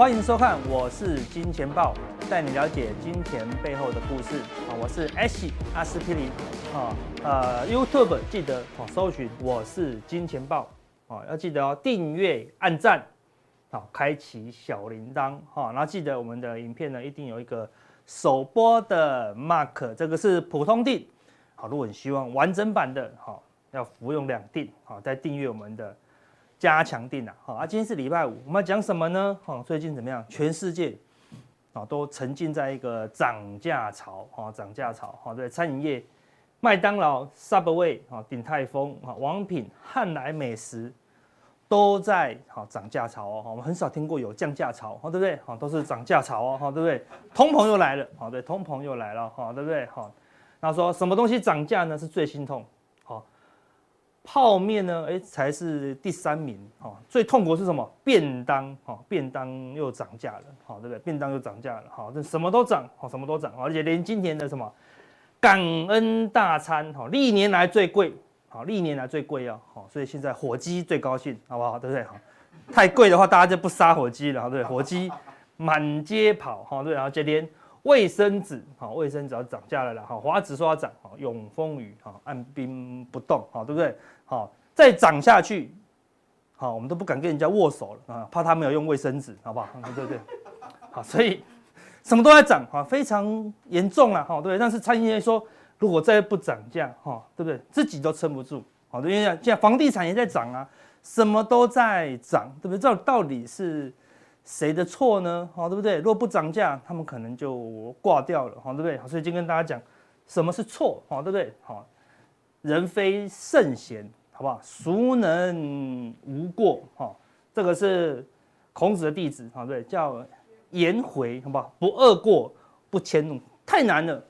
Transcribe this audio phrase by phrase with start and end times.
[0.00, 1.92] 欢迎收看，我是金钱豹，
[2.30, 4.72] 带你了解金钱背后的故事啊！
[4.80, 6.30] 我是 S 阿司匹林
[6.74, 10.66] 啊，呃，YouTube 记得哦搜寻我是金钱豹
[11.06, 13.06] 啊，要记得哦订阅、按赞，
[13.70, 17.70] 好，开启小铃铛哈，然后记得我们的影片呢一定有一个
[18.06, 21.04] 首播的 mark，这个是普通錠，
[21.56, 23.42] 好，如果你希望完整版的，好，
[23.72, 25.94] 要服用两錠，好，再订阅我们的。
[26.60, 29.36] 加强錠啊，好啊，今天是礼拜五，我们要讲什么呢？
[29.42, 30.22] 哈，最近怎么样？
[30.28, 30.94] 全世界
[31.72, 36.04] 啊都沉浸在一个涨价潮，哈，涨价潮，哈，对，餐饮业，
[36.60, 40.92] 麦当劳、Subway 啊、鼎泰丰啊、王品、汉来美食
[41.66, 45.38] 都在好涨价潮哦，我们很少听过有降价潮，哈，对不对？
[45.46, 47.02] 好，都是涨价潮哦，哈，对不对？
[47.34, 49.86] 通膨又来了，好，对，通膨又来了，哈，对不对？
[49.86, 50.12] 好，
[50.60, 51.96] 那说什么东西涨价呢？
[51.96, 52.62] 是最心痛。
[54.22, 55.06] 泡面呢？
[55.08, 56.96] 哎，才是第三名哦。
[57.08, 57.90] 最痛苦是什么？
[58.04, 60.98] 便当哈，便当又涨价了，好，对不对？
[60.98, 64.70] 便当又涨价了，好，这什么都涨，好，什么都涨，而且连今年的什么
[65.40, 68.14] 感恩大餐，哈，历年来最贵，
[68.48, 71.78] 好，历年来最贵啊，好，所以现在火鸡最高兴，好不好？
[71.78, 72.04] 对不对？
[72.04, 72.16] 好，
[72.70, 74.64] 太贵的话，大家就不杀火鸡了，对不对？
[74.64, 75.10] 火鸡
[75.56, 77.48] 满街跑，哈，对，然后接连。
[77.82, 83.96] 卫生纸，好，卫生纸要涨价了啦，好，华纸说要涨，好，永丰余，好，按兵不动，好，对不对？
[84.26, 85.74] 好，再涨下去，
[86.56, 89.68] 好，我们都不敢跟人家握手了啊，怕他没有用卫生纸，好不好？
[89.94, 90.20] 对不对？
[90.92, 91.42] 好，所以
[92.04, 94.58] 什么都在涨，哈，非常严重了，哈，对不对？
[94.58, 95.42] 但是餐饮业说，
[95.78, 97.58] 如果再不涨价，哈，对不对？
[97.70, 100.68] 自己都撑不住，好，因为现在房地产也在涨啊，
[101.02, 102.78] 什么都在涨，对不对？
[102.78, 103.90] 这到底是？
[104.44, 105.48] 谁的错呢？
[105.54, 105.98] 好，对不对？
[105.98, 108.98] 如果不涨价，他们可能就挂掉了，好，对不对？
[109.08, 109.80] 所以今天跟大家讲
[110.26, 111.52] 什么是错，好，对不对？
[111.62, 111.86] 好，
[112.62, 114.60] 人非圣贤，好不好？
[114.62, 116.82] 孰能无过？
[116.96, 117.14] 哈，
[117.52, 118.26] 这个是
[118.72, 120.24] 孔子的弟子，好，对，叫
[120.70, 121.72] 颜回，好不好？
[121.78, 122.52] 不恶过，
[122.88, 124.22] 不迁怒，太难了，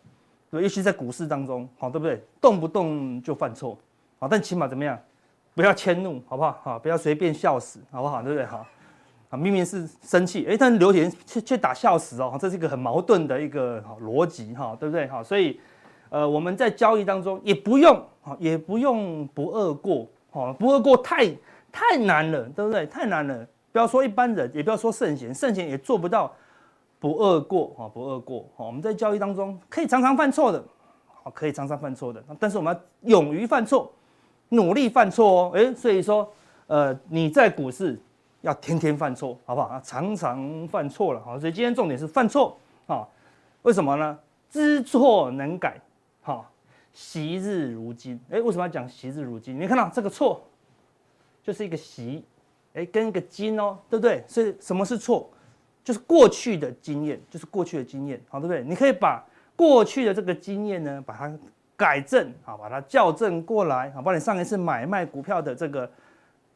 [0.51, 2.23] 对，尤其在股市当中，好，对不对？
[2.41, 3.79] 动不动就犯错，
[4.19, 4.99] 好，但起码怎么样？
[5.55, 6.61] 不要迁怒，好不好？
[6.63, 8.23] 好，不要随便笑死，好不好？
[8.23, 8.45] 对不对？
[8.45, 8.67] 好。
[9.31, 15.07] 啊，明明是生气，哎，但留言却却打笑死哦，这是一个很矛盾的一个逻辑哈，对不对？
[15.07, 15.61] 哈，所以，
[16.09, 18.05] 呃，我们在交易当中也不用，
[18.41, 21.33] 也不用不貳过，哈，不貳过太
[21.71, 22.85] 太难了，对不对？
[22.87, 26.35] 太难了，不要说一般人，也不要说圣贤，圣贤也做不到
[26.99, 30.61] 不貳过，哈，不貳过，哈，我们在交易当中可以常常犯错的，
[31.33, 33.93] 可以常常犯错的，但是我们要勇于犯错，
[34.49, 36.29] 努力犯错哦，哎，所以说，
[36.67, 37.97] 呃，你在股市。
[38.43, 39.79] 要天天犯错，好不好？
[39.83, 42.57] 常常犯错了，好，所以今天重点是犯错
[42.87, 43.07] 啊？
[43.63, 44.19] 为什么呢？
[44.49, 45.79] 知错能改，
[46.23, 46.51] 好，
[46.93, 48.19] 惜日如金。
[48.31, 49.61] 哎，为什么要讲惜日如金？
[49.61, 50.43] 你看到这个错，
[51.43, 52.25] 就是一个习，
[52.73, 54.25] 哎，跟一个金哦，对不对？
[54.27, 55.29] 所以什么是错？
[55.85, 58.63] 就是过去的经验，就是过去的经验，好，对不对？
[58.63, 59.23] 你可以把
[59.55, 61.31] 过去的这个经验呢，把它
[61.77, 65.91] 改正，好，把它校正过来，好，把你上一次买卖股票的这个。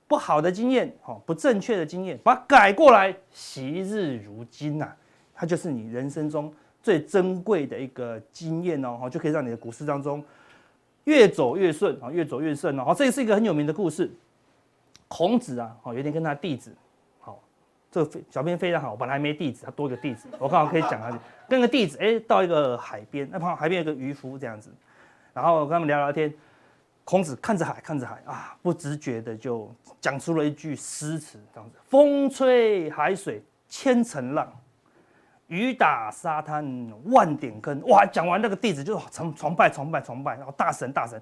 [0.07, 4.93] 不好的经验，哈，不正确的经验，把它改过来，惜日如金呐，
[5.35, 10.23] 它就是你人生中最珍贵的一个经验哦，就可以让你的股市当中
[11.05, 12.85] 越走越顺啊，越走越顺哦。
[12.85, 14.11] 好，这个是一个很有名的故事。
[15.09, 16.75] 孔子啊，好，有一天跟他弟子，
[17.21, 17.41] 好，
[17.91, 21.19] 这个小编非常好，我本来没弟子，他多一个弟子，我刚好可以讲下去。
[21.49, 24.71] 跟个弟子，哎，到一个海边，那旁海边有个渔夫这样子，
[25.33, 26.33] 然后跟他们聊聊天。
[27.05, 29.71] 孔子看着海，看着海啊，不自觉的就
[30.01, 34.51] 讲出了一句诗词，这样子：风吹海水千层浪，
[35.49, 37.79] 雨打沙滩万点坑。
[37.89, 38.07] 哇！
[38.07, 41.21] 讲完那个弟子就崇崇拜崇拜崇拜，然后大神大神，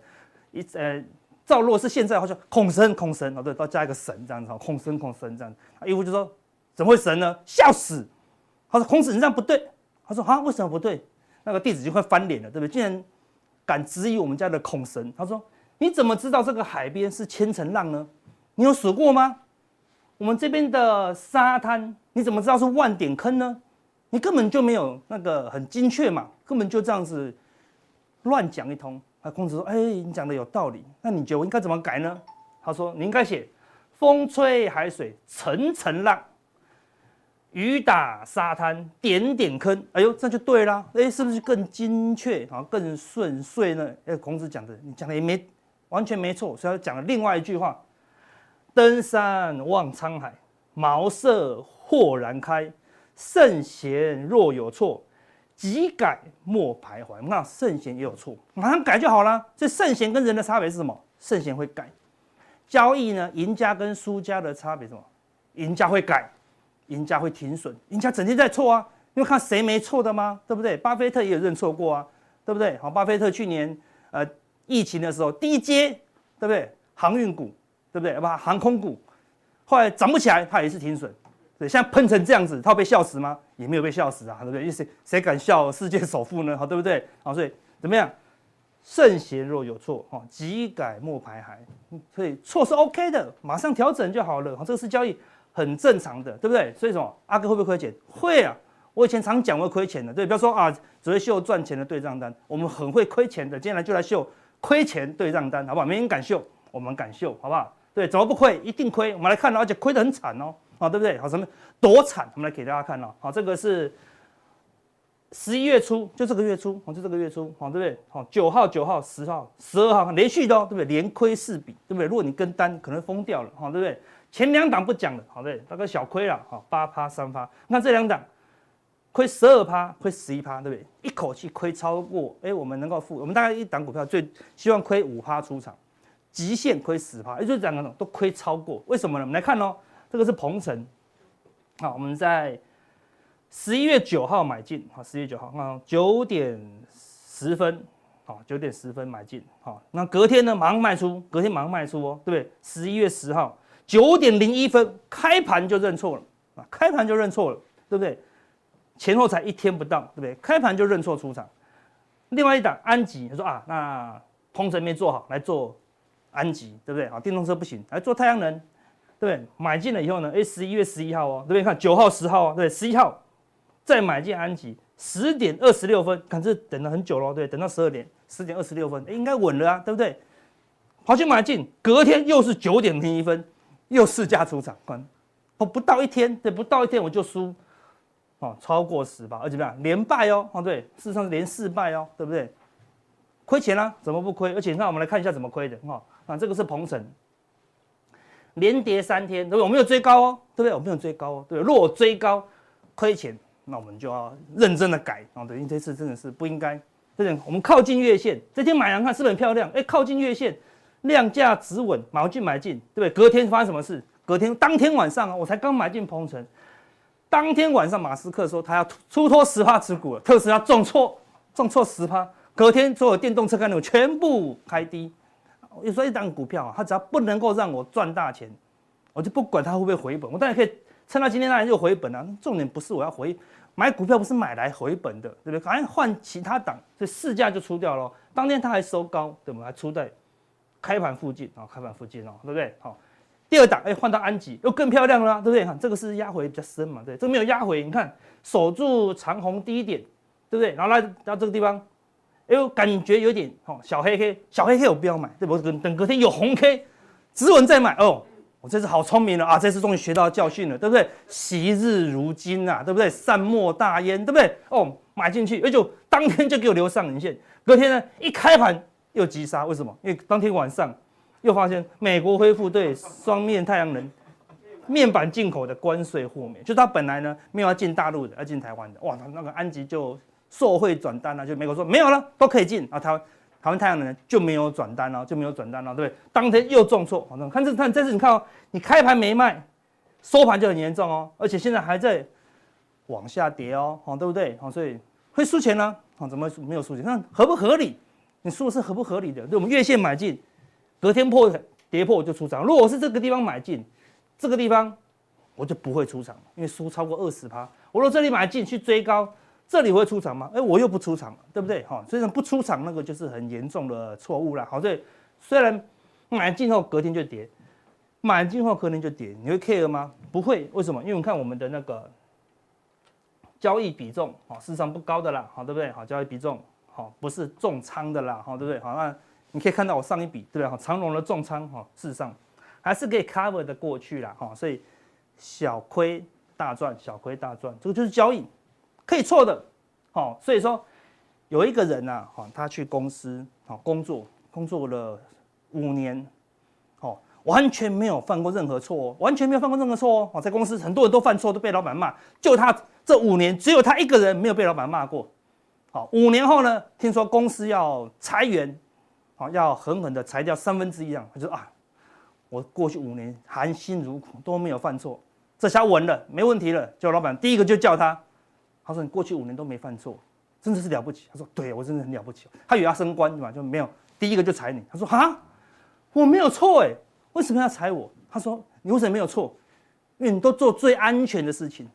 [0.53, 1.03] 一呃，
[1.45, 5.53] 照若是现在好像孔神孔神哦，对，到加一个神这样子，孔神孔神这样。
[5.53, 5.59] 子。
[5.85, 6.33] 一夫就说：
[6.77, 7.37] 怎么会神呢？
[7.45, 8.07] 笑死！
[8.71, 9.69] 他说：孔子你这样不对。
[10.07, 11.05] 他说：啊，为什么不对？
[11.43, 12.73] 那个弟子就快翻脸了，对不对？
[12.73, 13.05] 竟然
[13.67, 15.13] 敢质疑我们家的孔神。
[15.17, 15.45] 他说。
[15.83, 18.07] 你怎么知道这个海边是千层浪呢？
[18.55, 19.35] 你有数过吗？
[20.17, 23.61] 我们这边的沙滩，你怎么知道是万点坑呢？
[24.11, 27.35] 你根本就没有那个很精确嘛，根本就这样子
[28.23, 29.03] 乱讲一通。
[29.23, 32.17] 啊，孔子说：“哎，你讲的有道理，那你觉得我应该怎么改呢？”
[32.63, 33.49] 他说：“你应该写
[33.99, 36.17] 风吹海水层层浪，
[37.51, 40.87] 雨打沙滩点点坑。”哎呦，这就对了。
[40.95, 42.63] 哎，是不是更精确啊？
[42.71, 43.93] 更顺遂呢？
[44.07, 45.45] 哎，孔子讲的，你讲的也没。
[45.93, 47.79] 完全没错，所以他讲了另外一句话
[48.73, 50.33] ：“登山望沧海，
[50.73, 51.29] 茅塞
[51.63, 52.71] 豁然开。
[53.15, 55.05] 圣贤若有错，
[55.55, 59.47] 即改莫徘徊。”那圣贤也有错，马上改就好了。
[59.55, 60.99] 这圣贤跟人的差别是什么？
[61.21, 61.91] 圣贤会改。
[62.67, 65.05] 交易呢，赢家跟输家的差别是什么？
[65.57, 66.33] 赢家会改，
[66.87, 70.41] 赢家会停损，赢家整天在错啊，因为看谁没错的吗？
[70.47, 70.75] 对不对？
[70.79, 72.07] 巴菲特也有认错过啊，
[72.47, 72.79] 对不对？
[72.79, 73.79] 好，巴菲特去年
[74.11, 74.27] 呃
[74.67, 75.91] 疫情的时候低阶，
[76.39, 76.71] 对不对？
[76.95, 77.53] 航运股，
[77.93, 78.15] 对不对？
[78.21, 79.01] 不，航空股，
[79.65, 81.13] 后来涨不起来，它也是停损。
[81.59, 83.39] 对，现在喷成这样子，他会被笑死吗？
[83.57, 84.61] 也没有被笑死啊，对不对？
[84.61, 86.57] 因为谁谁敢笑世界首富呢？
[86.57, 87.07] 好，对不对？
[87.23, 88.11] 好，所以怎么样？
[88.83, 91.57] 圣贤若有错，哈，急改莫排还。
[92.13, 94.57] 所以错是 OK 的，马上调整就好了。
[94.57, 95.17] 好，这个是交易
[95.53, 96.75] 很正常的，对不对？
[96.77, 97.95] 所以说，阿哥会不会亏钱？
[98.09, 98.57] 会啊，
[98.93, 103.61] 我以前常讲会亏钱的，对，不要说啊，只会秀赚钱的对账单，我们很会亏钱的。
[103.61, 104.29] 接下来就来秀
[104.63, 105.85] 亏钱对账单，好不好？
[105.85, 107.71] 没人敢秀，我们敢秀，好不好？
[107.93, 108.59] 对，怎么不亏？
[108.65, 109.13] 一定亏。
[109.13, 111.19] 我们来看，而且亏得很惨哦，啊，对不对？
[111.19, 111.47] 好，什么
[111.79, 112.27] 多惨？
[112.35, 113.93] 我们来给大家看哦，好，这个是。
[115.35, 117.99] 十一月初，就这个月初，哦，就这个月初，好，对不对？
[118.11, 120.85] 好，九号、九号、十号、十二号，连续的哦，对不对？
[120.85, 122.07] 连亏四笔，对不对？
[122.07, 123.99] 如果你跟单，可能疯掉了，好，对不对？
[124.31, 127.49] 前两档不讲了，好，对，大概小亏了，好，八趴、三趴。
[127.67, 128.23] 那这两档
[129.13, 130.87] 亏十二趴，亏十一趴，对不对？
[131.03, 135.77] 一口气亏超过，哎，我们能够付，我们大概一档股票最希望亏五趴出场，
[136.31, 139.25] 极限亏十趴，也就是两个都亏超过，为什么呢？
[139.25, 139.77] 我们来看哦，
[140.11, 140.87] 这个是鹏城，
[141.79, 142.59] 好，我们在。
[143.55, 146.59] 十一月九号买进，好，十一月九号，那九点
[146.91, 147.85] 十分，
[148.25, 152.51] 好，九点十分买进，好，那隔天呢，马上卖出，隔天马上卖出哦，对不对？
[152.63, 156.23] 十一月十号九点零一分开盘就认错了，
[156.55, 157.61] 啊，开盘就认错了，
[157.91, 158.19] 对不对？
[159.03, 160.33] 前后才一天不到，对不对？
[160.37, 161.45] 开盘就认错出场。
[162.29, 164.23] 另外一档安吉，他说啊，那
[164.53, 165.77] 通程没做好，来做
[166.31, 167.09] 安吉，对不对？
[167.09, 168.53] 啊，电动车不行，来做太阳能，
[169.19, 169.49] 对不对？
[169.57, 171.65] 买进了以后呢，哎，十一月十一号哦，对不对？
[171.65, 173.21] 看九号、十号哦，对，十一号。
[173.85, 180.17] 再买进安吉，十点二十六分，可是等了很久了，对，等到十二点，十点二十六分，应该稳了啊，对不对？
[181.05, 183.45] 跑去买进，隔天又是九点零一分，
[183.89, 184.77] 又市价出场，
[185.57, 187.53] 不不到一天，对，不到一天我就输，
[188.43, 192.53] 哦，超过十吧，而且怎么样，连败哦，哦对，事实上是连四败哦，对不对？
[193.45, 194.53] 亏钱了、啊，怎么不亏？
[194.55, 197.05] 而且那我们来看一下怎么亏的，哈，啊，这个是鹏程，
[198.55, 199.63] 连跌三天，对不对？
[199.63, 200.75] 我没有追高哦，对不对？
[200.75, 202.47] 我没有追高哦，对，如果我追高，
[202.95, 203.39] 亏钱。
[203.65, 205.45] 那我们就要认真的改啊！
[205.45, 206.79] 对，因为这次真的是不应该。
[207.17, 209.71] 这点我们靠近月线，这天买来看是不是很漂亮？
[209.71, 210.59] 哎，靠近月线，
[211.03, 213.11] 量价止稳，买进买进，对不对？
[213.11, 214.03] 隔天发生什么事？
[214.25, 216.45] 隔天当天晚上啊，我才刚买进鹏程，
[217.33, 221.19] 当天晚上马斯克说他要出脱十趴持股了，特斯拉重挫，
[221.55, 222.29] 重挫十趴。
[222.55, 225.11] 隔天所有电动车概念全部开低。
[225.83, 228.55] 有时候一档股票啊，它只要不能够让我赚大钱，
[229.15, 230.71] 我就不管它会不会回本，我当然可以。
[231.09, 233.35] 趁到今天当然就回本，啊，重点不是我要回
[233.75, 235.59] 买股票，不是买来回本的，对不对？
[235.59, 238.13] 反正换其他档，所以市价就出掉了。
[238.35, 239.65] 当天它还收高，对不对？
[239.65, 240.13] 还出在
[240.83, 242.75] 开盘附近啊，开盘附近哦，对不对？
[242.79, 242.99] 好，
[243.53, 245.63] 第二档哎，换到安吉又更漂亮了，对不对？
[245.63, 248.11] 哈这个是压回比较深嘛，对，这个没有压回，你看
[248.43, 250.01] 守住长虹低点，
[250.49, 250.73] 对不对？
[250.73, 251.77] 然后来到这个地方，
[252.47, 255.71] 哎呦，感觉有点哦，小黑 K，小黑 K 我不要买，对不对？
[255.71, 256.87] 等隔天有红 K，
[257.35, 258.25] 指纹再买哦。
[258.63, 259.59] 我这次好聪明了啊！
[259.59, 261.07] 这次终于学到教训了，对不对？
[261.29, 263.11] 昔日如今啊，对不对？
[263.11, 264.57] 善莫大焉，对不对？
[264.71, 265.77] 哦，买进去，而且
[266.09, 267.37] 当天就给我留上影线。
[267.65, 269.95] 隔天呢，一开盘又急杀，为什么？
[270.03, 270.95] 因为当天晚上
[271.43, 274.11] 又发现美国恢复对双面太阳能
[274.87, 279.01] 面板进口的关税豁免，就它本来呢没有要进大陆的，要进台湾的。
[279.03, 280.19] 哇，那个安吉就
[280.51, 283.21] 受惠转单了，就美国说没有了，都可以进啊，台湾。
[283.63, 286.19] 台湾太阳能就没有转单了，就没有转单了，对不对？
[286.33, 289.65] 当天又重挫，好，看这看这次你看哦，你开盘没卖，
[290.21, 292.27] 收盘就很严重哦，而且现在还在
[293.07, 294.59] 往下跌哦，好，对不对？
[294.61, 294.99] 好，所以
[295.31, 297.05] 会输钱呢，好，怎么没有输钱？
[297.05, 297.97] 那合不合理？
[298.43, 299.47] 你输的是合不合理的？
[299.47, 300.37] 对，我们月线买进，
[301.03, 301.53] 隔天破
[301.91, 302.65] 跌破我就出场。
[302.65, 303.85] 如果我是这个地方买进，
[304.39, 304.97] 这个地方
[305.55, 307.69] 我就不会出场，因为输超过二十趴。
[307.91, 309.31] 我若这里买进去追高。
[309.69, 310.51] 这里会出场吗？
[310.53, 311.83] 哎，我又不出场了，对不对？
[311.85, 314.67] 哈，所以不出场那个就是很严重的错误了。
[314.67, 315.03] 好，对，
[315.41, 315.83] 虽然
[316.29, 317.49] 买进后隔天就跌，
[318.21, 320.13] 买进后隔天就跌，你会 care 吗？
[320.31, 321.01] 不会，为什么？
[321.01, 322.11] 因为我们看我们的那个
[323.59, 325.91] 交易比重，哈，事实上不高的啦，好，对不对？
[325.93, 328.81] 好，交易比重，好，不是重仓的啦，好，对不对？
[328.81, 329.17] 好，那
[329.53, 330.69] 你可以看到我上一笔，对不对？
[330.69, 332.35] 哈，长隆的重仓，哈，事实上
[332.81, 334.83] 还是可以 cover 的过去啦，哈，所以
[335.39, 336.25] 小亏
[336.57, 338.45] 大赚，小亏大赚，这个就是交易。
[339.05, 339.63] 可以错的，
[340.13, 340.83] 好，所以说
[341.49, 345.21] 有一个人呐，哈，他去公司好工作，工作了
[345.73, 346.27] 五年，
[346.99, 355.29] 好，完全没有犯过任何错，完全没有犯过任何错哦，在公司很多人都犯错，都被老板骂，就他这五年只有他一个人没有被老板骂过，
[355.91, 358.79] 好，五年后呢，听说公司要裁员，
[359.51, 361.71] 要狠狠的裁掉三分之一样，他就说啊，
[362.49, 365.21] 我过去五年含辛茹苦都没有犯错。
[365.59, 366.87] 这下稳了，没问题了。
[366.99, 368.19] 叫老板第一个就叫他，
[368.85, 370.19] 他说你过去五年都没犯错，
[370.61, 371.29] 真的是了不起。
[371.33, 372.49] 他说对，我真的很了不起。
[372.67, 373.53] 他以为要升官对吧？
[373.53, 374.83] 就没有，第一个就裁你。
[374.91, 375.41] 他说哈，
[376.13, 376.93] 我没有错哎，
[377.35, 378.11] 为什么要裁我？
[378.29, 379.55] 他说你为什么没有错？
[380.19, 381.89] 因为你都做最安全的事情，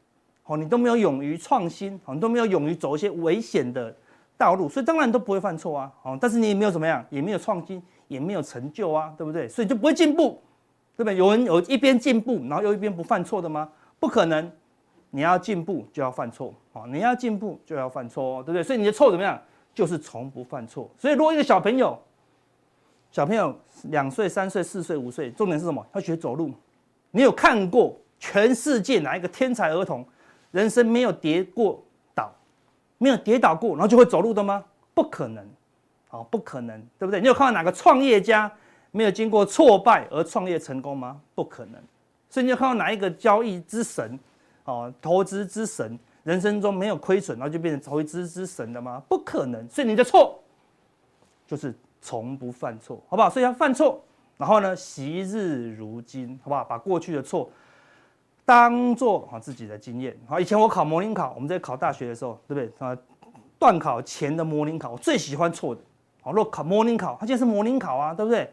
[0.46, 3.94] 哦，你都没有勇于创新，哦，你都没有勇于走一些危险的
[4.38, 9.50] 道路，所以当然都不会犯错啊，哦，但是你也没有怎么样，也没有创新，也没有成就啊，对不对？
[9.50, 10.42] 所以就不会进步。
[10.96, 11.16] 对不对？
[11.16, 13.70] 有人有一边进步，然后又一边不犯错的吗？
[14.00, 14.52] 不可能，
[15.12, 16.86] 你要进步就要犯错啊！
[16.88, 18.64] 你要进步就要犯错，对不对？
[18.64, 19.40] 所以你的错怎么样？
[19.76, 20.90] 就是从不犯错。
[20.98, 21.96] 所以如果一个小朋友，
[23.12, 25.86] 小朋友两岁、三岁、四岁、五岁，重点是什么？
[25.94, 26.52] 要学走路。
[27.12, 30.04] 你有看过全世界哪一个天才儿童，
[30.50, 31.80] 人生没有跌过，
[32.98, 34.64] 没有跌倒过，然后就会走路的吗？
[34.94, 35.46] 不可能，
[36.08, 37.22] 好，不可能，对不对？
[37.22, 38.52] 你有看到哪个创业家？
[38.92, 41.20] 没有经过挫败而创业成功吗？
[41.36, 41.80] 不可能。
[42.30, 44.18] 所以你要看到哪一个交易之神，
[44.64, 49.04] 哦，投资之神，人生中没有亏损，然后就变成投资之神了吗？
[49.08, 49.70] 不可能。
[49.70, 50.40] 所以你的错
[51.46, 53.30] 就是从不犯错，好不好？
[53.30, 54.02] 所以要犯错，
[54.38, 56.64] 然后呢，昔日如今，好不好？
[56.64, 57.50] 把过去的错
[58.48, 60.18] 当做啊自己的经验。
[60.26, 62.72] 好，以前我考模拟考，我们在考大学的时候，对不对？
[62.80, 62.98] 啊，
[63.60, 65.82] 段考前的模拟考，我最喜欢错的。
[66.22, 68.50] 好，如果考模拟考，它现在是模拟考啊，对不对？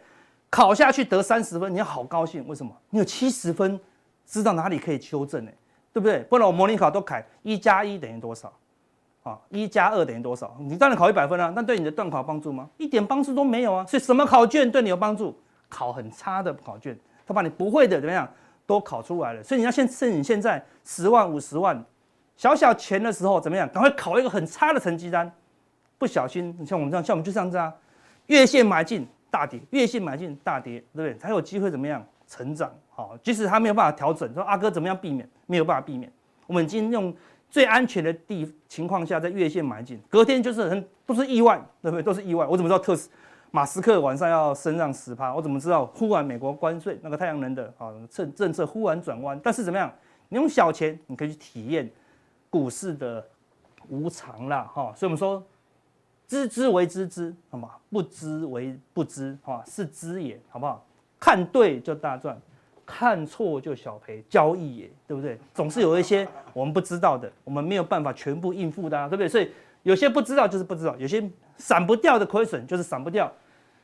[0.50, 2.44] 考下去得三十分，你要好高兴。
[2.48, 2.72] 为什么？
[2.90, 3.78] 你有七十分，
[4.26, 5.50] 知道哪里可以修正呢？
[5.92, 6.24] 对不对？
[6.24, 8.52] 不然我模拟考都考一加一等于多少？
[9.22, 10.56] 啊，一加二等于多少？
[10.58, 12.68] 你当然考一百分啊，那对你的段考帮助吗？
[12.78, 13.86] 一点帮助都没有啊。
[13.86, 15.32] 所以什么考卷对你有帮助？
[15.68, 18.28] 考很差的考卷，他把你不会的怎么样
[18.66, 19.42] 都考出来了。
[19.42, 21.84] 所以你要先趁你现在十万五十万
[22.36, 23.68] 小小钱的时候怎么样？
[23.68, 25.30] 赶快考一个很差的成绩单，
[25.98, 27.72] 不小心你像我们这样，像我们就这样子啊，
[28.26, 29.06] 月线买进。
[29.34, 31.18] 大跌，月线买进大跌，对不对？
[31.18, 32.72] 才有机会怎么样成长？
[32.88, 35.28] 好，即使他没有办法调整，说阿哥怎么样避免？
[35.46, 36.08] 没有办法避免。
[36.46, 37.12] 我们已经用
[37.50, 42.02] 最安全的地情况下，在月线买进，隔天就是很都是意外，对不对？
[42.04, 42.46] 都是意外。
[42.46, 43.10] 我怎么知道特斯
[43.54, 45.32] 马斯克晚上要升上十趴？
[45.32, 49.40] 我怎么知道忽然美国关税那个太阳能的啊政政策忽然转弯？
[49.44, 49.88] 但是怎么样？
[50.28, 51.88] 你用小钱，你可以去体验
[52.50, 53.24] 股市的
[53.88, 54.92] 无常啦，哈。
[54.96, 55.40] 所以我们说。
[56.26, 57.68] 知之为知之，好吗？
[57.90, 60.82] 不知为不知，哈，是知也，好不好？
[61.20, 62.36] 看对就大赚，
[62.86, 65.38] 看错就小赔，交易也，对不对？
[65.52, 69.28] 总是有一些我们不知道的，我们没有办法全部应付的，啊，对不对？
[69.28, 71.22] 所以有些不知道就是不知道，有些
[71.58, 73.30] 闪不掉的亏损就是闪不掉，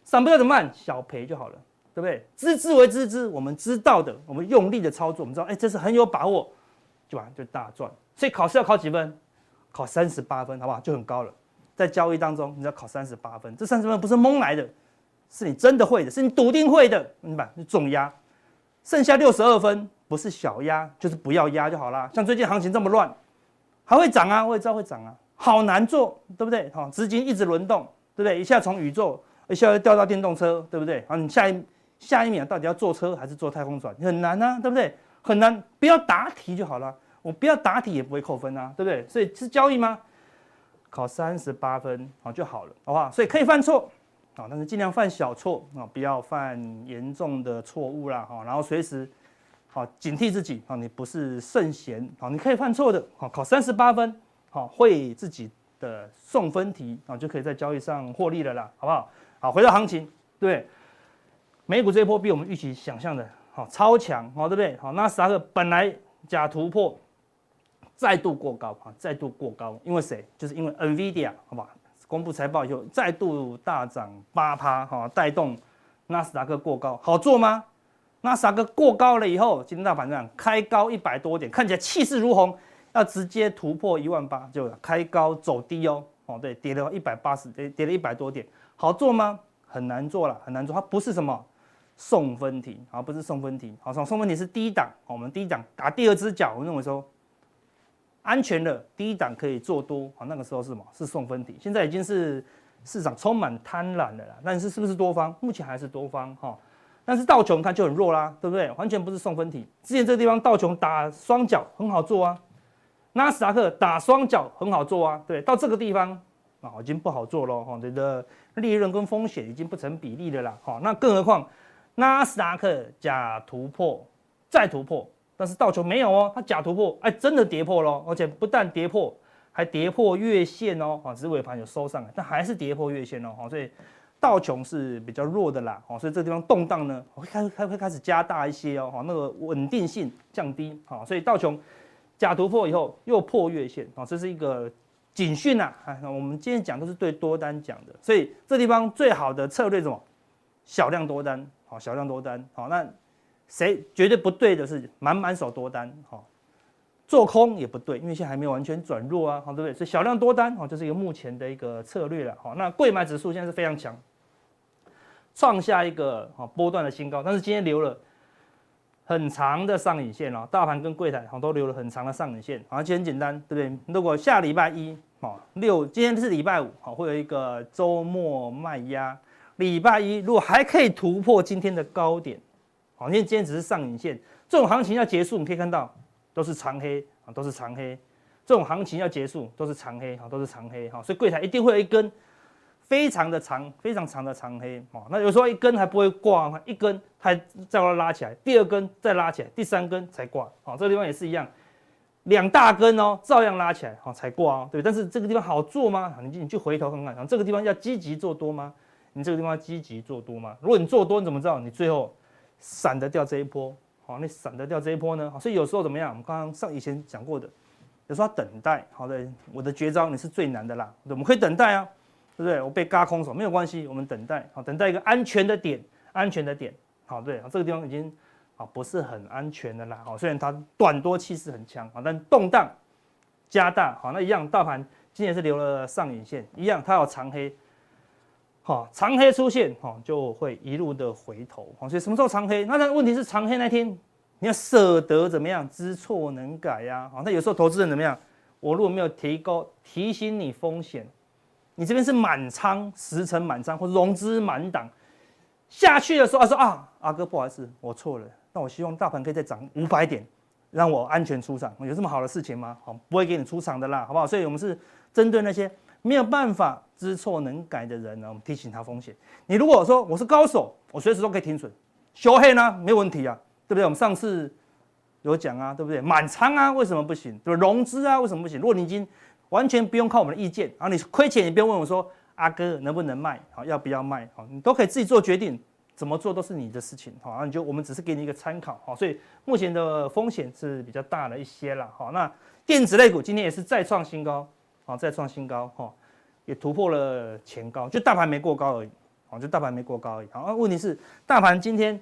[0.05, 0.71] 闪不掉怎么办？
[0.73, 1.55] 小赔就好了，
[1.95, 2.27] 对不对？
[2.37, 6.51] 知之为知之，我们知道的，我们用力的操作，我们知道，哎，这是很有把握，
[7.09, 7.33] 就完？
[7.35, 7.91] 就大赚。
[8.17, 9.17] 所以考试要考几分？
[9.73, 10.81] 考三十八分，好不好？
[10.81, 11.33] 就很高了。
[11.77, 14.69] 在交易当中，你要考三十八分，这三十分不是蒙来的，
[15.31, 17.51] 是你真的会的，是你笃定会的，明白？
[17.57, 18.13] 是重压，
[18.85, 22.11] 剩下六十二分不是小压，就是不要压就好啦。
[22.13, 23.11] 像最近行情这么乱，
[23.85, 24.45] 还会涨啊？
[24.45, 26.71] 我也知道会涨啊，好难做，对不对？
[26.75, 28.39] 好，资金一直轮动，对不对？
[28.39, 31.05] 一下从宇宙，一下又掉到电动车，对不对？
[31.09, 31.65] 好，你下一
[31.99, 33.95] 下一秒到底要坐车还是坐太空船？
[33.97, 34.97] 很难啊，对不对？
[35.23, 39.07] 很难，不要答题就好了，我不要答题也不会扣分啊，对不对？
[39.07, 39.99] 所以是交易吗？
[40.89, 43.11] 考三十八分啊就好了，好不好？
[43.11, 43.91] 所以可以犯错
[44.37, 48.43] 啊，但是尽量犯小错啊，不要犯严重的错误啦哈。
[48.45, 49.09] 然后随时
[49.69, 53.05] 好警惕自己啊，你不是圣贤啊，你可以犯错的。
[53.17, 59.11] 好，考三十八分好，会自己的送分题啊，就可以在交易上获利了啦，好不好？
[59.41, 60.69] 好，回到行情，对，
[61.67, 64.77] 美股这一波比我们预期想象的好超强，好对不对？
[64.77, 65.93] 好，纳斯达克本来
[66.29, 66.97] 假突破。
[67.97, 68.89] 再度过高啊！
[68.97, 70.27] 再度过高，因为谁？
[70.39, 71.69] 就是因为 NVIDIA 好吧？
[72.09, 75.55] 公布财报以后再度大涨八趴哈，带动
[76.07, 77.63] 纳斯达克过高，好做吗？
[78.23, 82.57] 纳斯达克过高了以后，今天大盘这样开高一百多点，看起来气势如虹，
[82.95, 86.03] 要直接突破一万八，就开高走低哦。
[86.25, 88.47] 哦，对，跌了一百八十，跌跌了一百多点，
[88.81, 89.39] 好做吗？
[89.67, 90.75] 很难做了，很难做。
[90.75, 91.45] 它不是什么
[91.99, 97.05] 送分题，好，不是送分题，好，送送分题是低档，我们低档打第二只脚，我认为说。
[98.23, 100.83] 安全的低档可以做多啊，那个时候是什么？
[100.95, 101.57] 是送分题。
[101.61, 102.43] 现在已经是
[102.85, 105.35] 市场充满贪婪的啦，但是是不是多方？
[105.41, 106.57] 目前还是多方哈。
[107.05, 108.71] 但是道琼看就很弱啦，对不对？
[108.73, 109.67] 完全不是送分题。
[109.83, 112.39] 之前这个地方道琼打双脚很好做啊，
[113.13, 116.21] 纳斯达克打双脚很好做啊，对，到这个地方
[116.61, 118.25] 啊已经不好做了哈，这个
[118.55, 120.79] 利润跟风险已经不成比例的啦哈。
[120.83, 121.49] 那更何况
[121.95, 124.05] 纳斯达克假突破
[124.49, 125.09] 再突破。
[125.37, 129.11] 但是道琼没有哦，它假突破，哎，真的跌破了，而且不但跌破，
[129.53, 133.71] 还跌破月线哦，啊，只是尾盘有收上来，但还是跌破月线哦，所以
[134.21, 141.59] 道琼是比较弱的啦，哦，所以这个地方动荡呢会开会开始加大一些哦，那个稳定性降低，好，所以道琼
[142.19, 144.71] 假突破以后又破月线，哦，这是一个
[145.13, 150.03] 警讯呐，啊，我们今天讲都是对多单讲的，所以这地方最好的策略什么？
[150.65, 152.87] 小量多单，好，小量多单，好，那
[153.49, 156.27] 谁绝对不对的是满满手多单，好。
[157.09, 159.75] 做空也不对，因为现在还没有完全转弱啊，好，对不对？
[159.75, 162.55] 所以小量多单，好，这是一个目前的一个策略了，好。
[162.55, 164.01] 那贵买指数现在是非常强，
[165.35, 167.99] 创下一个好波段的新高，但是今天留了
[169.11, 173.93] 很长的上影线哦，大盘跟柜台好都留了很长的上影线，而且很简单，对不对？
[173.93, 179.19] 如果下礼拜一，好六，今天是礼拜五，好，会有一个周末卖压，
[179.57, 182.39] 礼拜一如果还可以突破今天的高点，
[182.95, 184.17] 好，因为今天只是上影线，
[184.49, 185.93] 这种行情要结束，你可以看到。
[186.33, 187.99] 都是长黑啊，都是长黑，
[188.47, 192.11] 这种行情要结束都是长黑哈，都是长黑哈，所以柜台一定会有一根
[192.91, 195.07] 非常的长、非常长的长黑啊。
[195.09, 197.33] 那有时候一根还不会挂，一根它
[197.69, 200.77] 再往拉起来，第二根再拉起来，第三根才挂啊。
[200.77, 201.47] 这个地方也是一样，
[202.25, 204.83] 两大根哦，照样拉起来哈才挂哦，对。
[204.83, 206.17] 但是这个地方好做吗？
[206.21, 208.75] 你你去回头看看，这个地方要积极做多吗？
[209.13, 210.57] 你这个地方积极做多吗？
[210.61, 212.13] 如果你做多，你怎么知道你最后
[212.59, 213.73] 闪得掉这一波？
[214.05, 215.33] 好，你闪得掉这一波呢？
[215.41, 216.09] 所以有时候怎么样？
[216.11, 217.49] 我们刚刚上以前讲过的，
[218.09, 218.85] 有时候等待。
[218.91, 220.93] 好的，我的绝招你是最难的啦。
[221.05, 221.89] 我们可以等待啊，
[222.41, 222.63] 对不对？
[222.63, 224.49] 我被嘎空手没有关系，我们等待。
[224.55, 225.79] 好，等待一个安全的点，
[226.13, 226.73] 安全的点。
[227.05, 228.11] 好，对，这个地方已经
[228.57, 230.01] 啊不是很安全的啦。
[230.07, 232.67] 好，虽然它短多气势很强啊，但动荡
[233.51, 233.95] 加大。
[234.01, 234.83] 好，那一样，大盘
[235.13, 237.55] 今天是留了上影线，一样它有长黑。
[238.63, 242.65] 好，长黑出现，好，就会一路的回头，好，所以什么时候长黑？
[242.65, 243.87] 那那问题是长黑那天，
[244.39, 245.69] 你要舍得怎么样？
[245.69, 248.19] 知错能改呀，好，那有时候投资人怎么样？
[248.61, 251.07] 我如果没有提高提醒你风险，
[251.75, 254.89] 你这边是满仓，十成满仓或融资满档
[255.69, 260.27] 下去的时候，他说啊，阿哥不好意思，我错了，那我希望大盘可以再涨五百点，
[260.71, 262.77] 让我安全出场，有这么好的事情吗？
[262.85, 264.27] 好，不会给你出场的啦，好不好？
[264.27, 264.79] 所以我们是
[265.13, 265.71] 针对那些。
[266.03, 269.15] 没有办法知错能改的人呢，我们提醒他风险。
[269.45, 271.71] 你如果说我是高手，我随时都可以停损，
[272.15, 273.85] 修黑呢没问题啊，对不对？
[273.85, 274.51] 我们上次
[275.21, 276.01] 有讲啊，对不对？
[276.01, 277.39] 满仓啊，为什么不行？
[277.45, 277.61] 对吧？
[277.61, 278.59] 融资啊，为什么不行？
[278.59, 279.07] 如果你已经
[279.51, 283.41] 完全不用靠我们的意见，然后你亏钱也不用问我说，阿哥能不能卖？
[283.53, 284.29] 好，要不要卖？
[284.35, 285.61] 好，你都可以自己做决定，
[285.95, 287.13] 怎么做都是你的事情。
[287.21, 288.81] 好，那你就我们只是给你一个参考。
[288.85, 291.89] 好，所以目前的风险是比较大的一些了。
[291.97, 292.33] 好，那
[292.65, 294.49] 电子类股今天也是再创新高。
[294.87, 295.93] 好，再创新高哈，
[296.47, 298.91] 也突破了前高，就大盘没过高而已。
[299.29, 300.29] 好，就大盘没过高而已。
[300.31, 302.01] 好，问题是大盘今天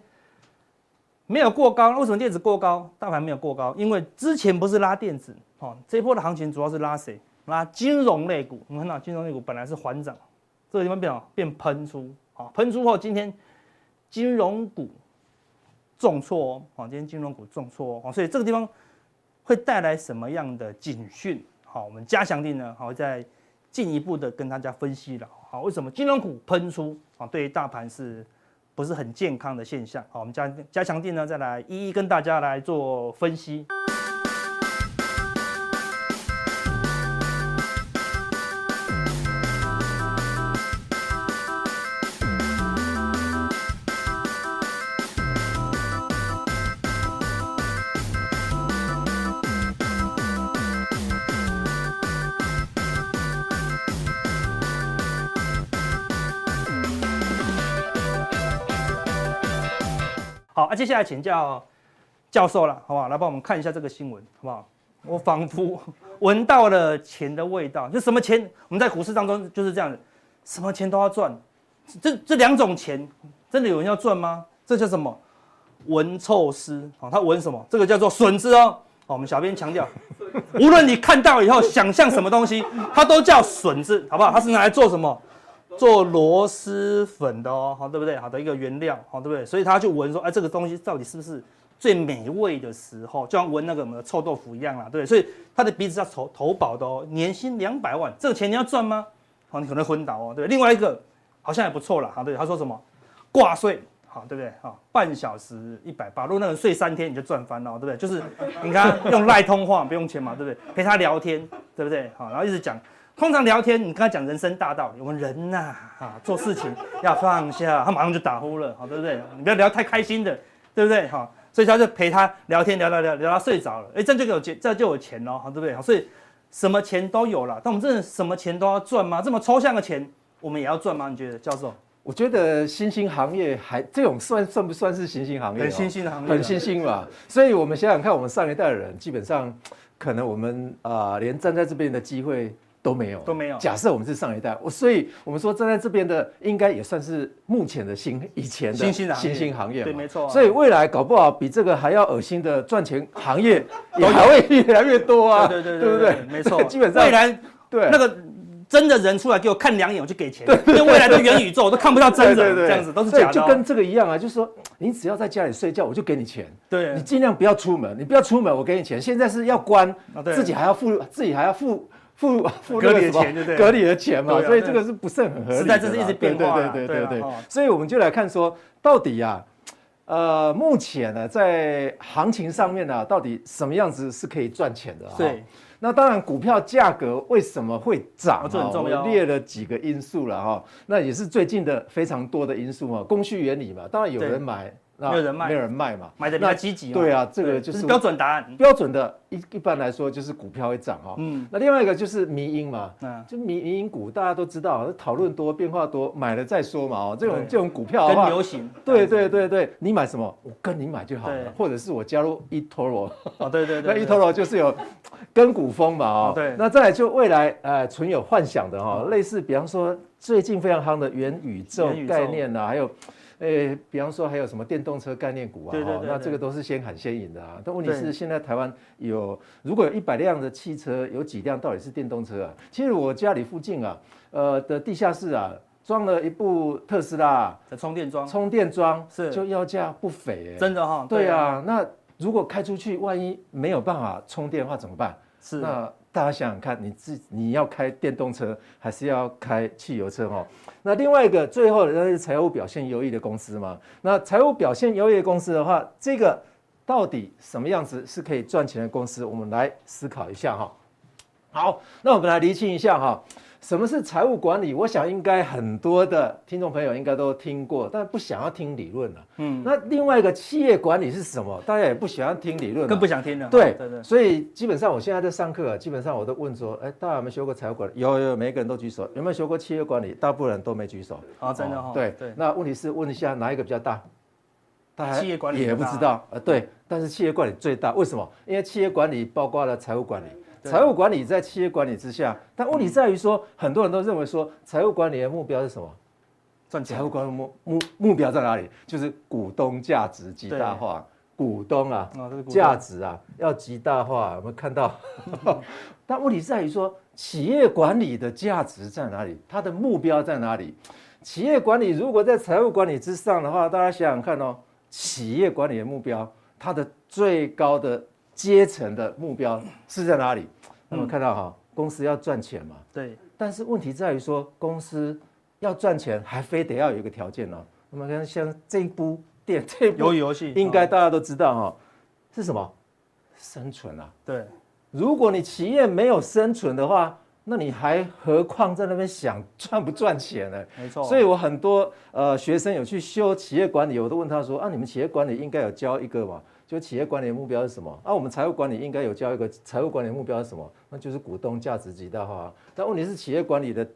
[1.27, 3.75] 没有过高，为什么电子过高，大盘没有过高？
[3.77, 7.19] 因为之前不是拉电子，好，这一波的行情主要是拉谁？
[7.51, 8.65] 拉金融类股。
[8.69, 10.17] 我们看到金融类股本来是缓涨，
[10.71, 13.33] 这个地方变变喷出，好，喷出后今天
[14.11, 14.91] 金融股
[15.99, 18.69] 重挫哦，好，今天金融股重挫哦，所以这个地方
[19.43, 21.45] 会带来什么样的警讯？
[21.65, 23.25] 好，我们加强定呢，好，再
[23.71, 25.29] 进一步的跟大家分析了。
[25.51, 27.27] 好，为什么金融股喷出啊？
[27.27, 28.25] 对于大盘是
[28.75, 30.05] 不是很健康的现象？
[30.11, 33.67] 好，我们加加强定呢，再来一一跟大家来做分析。
[60.79, 61.61] 接下来请教
[62.31, 63.09] 教授了，好不好？
[63.09, 64.69] 来帮我们看一下这个新闻，好不好？
[65.05, 65.83] 我仿佛
[66.21, 68.49] 闻到了钱的味道，就什么钱？
[68.69, 69.99] 我们在股市当中就是这样子，
[70.45, 71.37] 什么钱都要赚。
[72.01, 73.09] 这这两种钱，
[73.51, 74.45] 真的有人要赚吗？
[74.65, 75.21] 这叫什么？
[75.87, 77.67] 闻臭丝，好，他闻什么？
[77.69, 78.79] 这个叫做笋子哦。
[79.09, 79.89] 好，我们小编强调，
[80.61, 82.65] 无论你看到以后想象什么东西，
[82.95, 84.31] 它都叫笋子，好不好？
[84.31, 85.21] 它是拿来做什么？
[85.79, 88.17] 做螺蛳粉的哦，好，对不对？
[88.17, 89.47] 好的一个原料，好，对不对？
[89.47, 91.41] 所以他就闻说，哎，这个东西到底是不是
[91.79, 93.25] 最美味的时候？
[93.29, 95.07] 就像闻那个什么臭豆腐一样啦，对不对？
[95.07, 99.07] 所以他的鼻子要投投保的哦，年薪两百万，这个钱你要赚吗？
[99.49, 100.57] 好，你可能昏倒哦，对不对？
[100.57, 101.01] 另外一个
[101.41, 102.79] 好像也不错啦，好，对，他说什么
[103.31, 104.53] 挂税，好，对不对？
[104.61, 107.97] 好，半小时一百八，如果那个人睡三天你就赚翻了，对不对？
[107.97, 108.21] 就是
[108.65, 110.75] 你看用赖通话不用钱嘛，对不对？
[110.75, 112.11] 陪他聊天，对不对？
[112.17, 112.79] 好，然后一直讲。
[113.19, 119.21] 通常聊天，你跟他讲人生大道理，我们人呐，啊，做事情 要放下，他马上就打呼了，好，对不对？
[119.37, 120.39] 你不要聊太开心的，
[120.73, 121.09] 对不对？
[121.09, 125.75] 好，所以他就陪他聊天，聊聊聊聊到睡着了，哎，这样就有钱，这样就有钱喽，好，对不对？
[125.75, 126.07] 好，所以
[126.53, 129.21] 什么钱都有了，但我们真的什么钱都要赚吗？
[129.21, 130.09] 这么抽象的钱，
[130.41, 131.09] 我们也要赚吗？
[131.09, 131.75] 你觉得，教授？
[132.05, 135.63] 我觉得新兴行业还这种算算不算是新兴行业？
[135.63, 137.05] 很新兴的行业，很新兴嘛。
[137.27, 139.53] 所以我们想想看，我们上一代的人基本上，
[139.99, 143.59] 可能我们啊、呃，连站在这边的机会都没有，都没有。
[143.59, 150.29] 假设我们是上一代，我所以我们说站在这边的，应该也算是目前的新以前的新兴新兴行业，对，没错、啊。
[150.29, 153.65] 所以未来搞不好比这个还要恶心的赚钱行业
[153.99, 156.17] 也还会越来越多啊，对对对，对不对？
[156.31, 158.17] 没错， 基本上未来对那个。
[158.69, 160.47] 真的人出来给我看两眼，我就给钱。
[160.67, 163.33] 因为未来的元宇宙我都看不到真人，这样子都是假的。
[163.33, 166.47] 就跟这个一样啊，就是说，你只要在家里睡觉，我就给你钱。
[166.69, 169.01] 对，你尽量不要出门，你不要出门，我给你钱。
[169.01, 169.95] 现在是要关，
[170.35, 173.57] 自己还要付，自己还要付付 付隔离的钱，对对？
[173.57, 175.59] 隔离的钱嘛，所以这个是不是很合理？
[175.59, 176.61] 时代这是一直变化。
[176.61, 177.33] 对对对对对。
[177.49, 179.41] 所以我们就来看说，到底呀，
[180.05, 185.07] 呃，目前呢，在行情上面呢，到底什么样子是可以赚钱的？
[185.17, 185.45] 对。
[185.79, 188.43] 那当然，股票价格为什么会涨？
[188.47, 189.01] 哦，这很重要。
[189.05, 193.03] 我列了几个因素了哈，那也是最近的非常多的因素啊。
[193.05, 194.75] 供需原理嘛，当然有人买。
[195.01, 196.93] 没有人卖，没有人卖嘛，买的比较积极。
[196.93, 198.45] 对啊，这个就是标准答案。
[198.57, 201.15] 标准的，一一般来说就是股票会涨哈。
[201.19, 206.97] 嗯，那另外一个就是迷因嘛，嗯，就迷迷因股，大家都知道，讨论多，变化多，买了再说嘛。
[206.97, 208.69] 哦，这种这种股票跟流行。
[208.85, 213.09] 对对对对，你买什么，我跟你买就好了，或者是我加入 eToro。
[213.39, 214.75] 哦，对对 对，那 eToro 就是有
[215.33, 216.07] 跟股风嘛。
[216.07, 216.57] 哦，对。
[216.59, 222.91] 那再来就未来呃存有幻想的哈，类似比方说最近非常夯的元宇宙概念呐，还有。
[223.39, 225.73] 诶，比方说还有什么电动车概念股啊？
[225.73, 227.61] 哈，那这个都是先喊先赢的啊。
[227.65, 232.55] 但问题是，现在台湾有如果有一百辆的汽车，有几辆到底是电动车啊？
[232.71, 233.97] 其实我家里附近啊，
[234.31, 235.53] 呃的地下室啊，
[235.85, 240.57] 装了一部特斯拉的充电桩，充电桩是就要价不菲诶。
[240.57, 241.07] 真的哈？
[241.09, 245.17] 对啊，那如果开出去，万一没有办法充电的话怎么办？
[245.41, 245.93] 是那。
[246.19, 250.45] 大家想想看，你自你要开电动车还是要开汽油车哈？
[250.83, 253.79] 那另外一个最后的那是财务表现优异的公司嘛？
[254.03, 256.37] 那财务表现优异的公司的话，这个
[256.85, 259.25] 到底什么样子是可以赚钱的公司？
[259.25, 260.73] 我们来思考一下哈。
[261.53, 263.23] 好，那我们来厘清一下哈。
[263.61, 264.73] 什么是财务管理？
[264.73, 269.27] 我想应该很多的听众朋友应该都听过，但不想要听理论了。
[269.39, 271.61] 嗯，那另外一个企业管理是什么？
[271.67, 273.49] 大家也不喜欢听理论，更不想听了。
[273.49, 274.03] 对对对。
[274.03, 278.01] 所以基本上我现在在上课啊，基本上我都问说，哎，大家有没有学过财务管理？
[278.01, 279.11] 有有，每个人都举手。
[279.15, 280.15] 有没有学过企业管理？
[280.15, 281.21] 大部分人都没举手。
[281.41, 281.91] 啊，真的哈。
[281.93, 282.33] 对对。
[282.37, 284.01] 那问题是问一下哪一个比较大？
[284.95, 286.25] 大家企业管理也不知道。
[286.31, 288.29] 呃，对，但是企业管理最大，为什么？
[288.47, 290.27] 因为企业管理包括了财务管理。
[290.65, 295.89] 财务管理在企业管理之下，但问题在于说，很多人都认为说，财务管理的目标是什么？
[296.69, 296.97] 赚钱。
[296.97, 298.69] 财务管理目目目标在哪里？
[298.87, 302.11] 就是股东价值极大化，股东啊，
[302.49, 304.37] 价值啊要极大化。
[304.37, 304.95] 我们看到？
[306.07, 309.39] 但问题在于说，企业管理的价值在哪里？
[309.49, 310.75] 它的目标在哪里？
[311.23, 314.57] 企业管理如果在财务管理之上的话，大家想想看哦，
[314.91, 318.03] 企业管理的目标，它的最高的。
[318.39, 320.47] 阶层的目标是在哪里？
[320.89, 322.77] 那么看到哈，公司要赚钱嘛？
[322.93, 323.19] 对。
[323.37, 325.21] 但是问题在于说，公司
[325.59, 327.67] 要赚钱，还非得要有一个条件呢。
[327.91, 331.77] 那么看像这一部电 这一部游戏，应该大家都知道哈，
[332.33, 332.73] 是什么？
[333.37, 334.09] 生存啊。
[334.25, 334.47] 对。
[334.93, 340.65] 如果你企业没有生存的话，那你还何况在那边想赚不赚钱呢？
[340.79, 341.03] 没错。
[341.03, 346.41] 所以我很多呃学生有去修企业管理，我都问他说啊，你们企业管理应该有教一个嘛？
[346.69, 347.99] 就企业管理的目标是什么？
[348.05, 350.71] 啊，我们财务管理应该有教一个财务管理的目标是什么？
[350.91, 352.53] 那就是股东价值极大化。
[352.75, 353.89] 但问题是企业管理的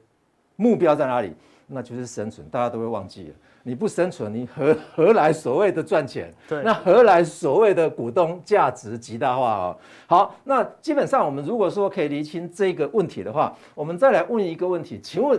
[0.57, 1.35] 目标在哪里？
[1.67, 3.35] 那就是生存，大家都会忘记了。
[3.63, 6.33] 你不生存，你何 何来所谓的赚钱？
[6.49, 9.77] 对，那何来所谓的股东价值极大化啊？
[10.07, 15.39] 好，那基本上我们如果说可以厘清这个问题的话，我们再来问一个问题，请问？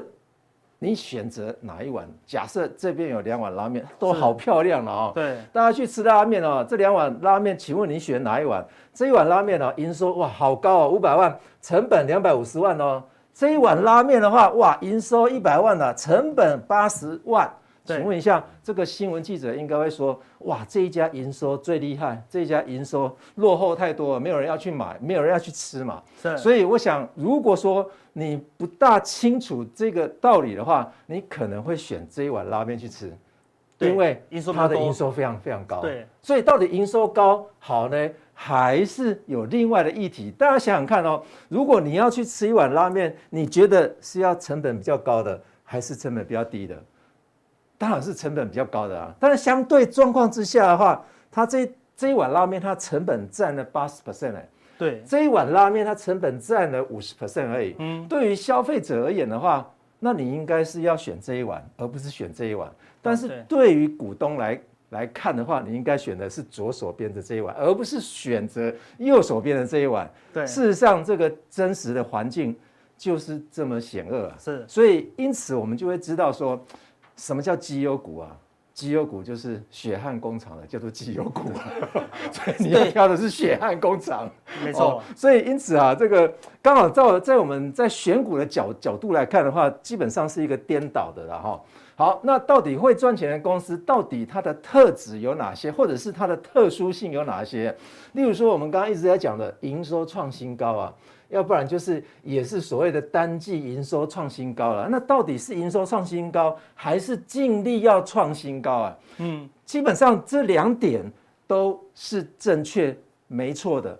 [0.83, 2.05] 你选择哪一碗？
[2.27, 5.11] 假设这边有两碗拉面，都好漂亮了哦。
[5.15, 6.65] 对，大家去吃拉面哦。
[6.67, 8.61] 这两碗拉面，请问你选哪一碗？
[8.93, 13.01] 这一碗拉面哦，营收哇好高哦，五百万，成本两百五十万哦。
[13.33, 17.49] 这一碗拉面的话，哇，营收一百万了，成本八十万。
[17.85, 26.01] 请问一下，这个新闻记者应该会说：哇，这一家营收最厉害，这一家营收落后太多了，没有人要去买，没有人要去吃嘛。
[26.21, 26.37] 是。
[26.37, 33.13] 所以我想，如果说你不大清楚这个道理的话，你可能会选这一碗拉面去吃，
[33.79, 35.81] 因为它的营收非常非常高。
[35.81, 36.07] 对。
[36.21, 40.31] 所以到底营收高好呢，还是有另外的议题？
[40.31, 46.81] 大家想想看哦，如果你要去吃一碗拉面，你觉得是要成本比较高的，还是成本比较低的？
[47.83, 57.75] 当然是成本比较高的啊，但是相对状况之下的话，它这这一碗拉面它成本占了八十 percent 哎，对，这一碗拉面它成本占了五十 percent 而已。
[57.79, 59.69] 嗯，对于消费者而言的话，
[59.99, 62.71] 那你应该是要选这一碗，而不是选这一碗。
[63.01, 64.57] 但是对于股东来
[64.91, 70.09] 来看的话，你应该选的是左手边的这一碗，而不是选择右手边的这一碗。
[70.33, 72.55] 对，事实上这个真实的环境
[72.97, 74.35] 就是这么险恶啊。
[74.39, 76.65] 是，所以因此我们就会知道说，
[77.15, 78.35] 什么叫绩优股啊？
[78.73, 81.51] 绩优股就是血汗工厂的，叫做绩优股。
[82.33, 84.27] 所以你要挑的是血汗工厂，
[84.65, 84.99] 没错。
[85.15, 91.61] 所以因此啊，这个刚好在在我们在选股的角角度来看的话，基本上是一个颠倒的了哈。
[91.95, 97.75] 好，那到底会赚钱的公司，到底它的特质有哪些，或者是它的特殊性有哪些？
[98.13, 100.93] 例如说，我们刚刚一直在讲的营收创新高啊。
[101.33, 108.97] 要不然就是也是所谓的单季营收创新高了，那到底是营收创新高，还是净利要创新高啊？
[109.17, 111.03] 嗯，基本上这两点
[111.47, 112.95] 都是正确
[113.27, 113.99] 没错的，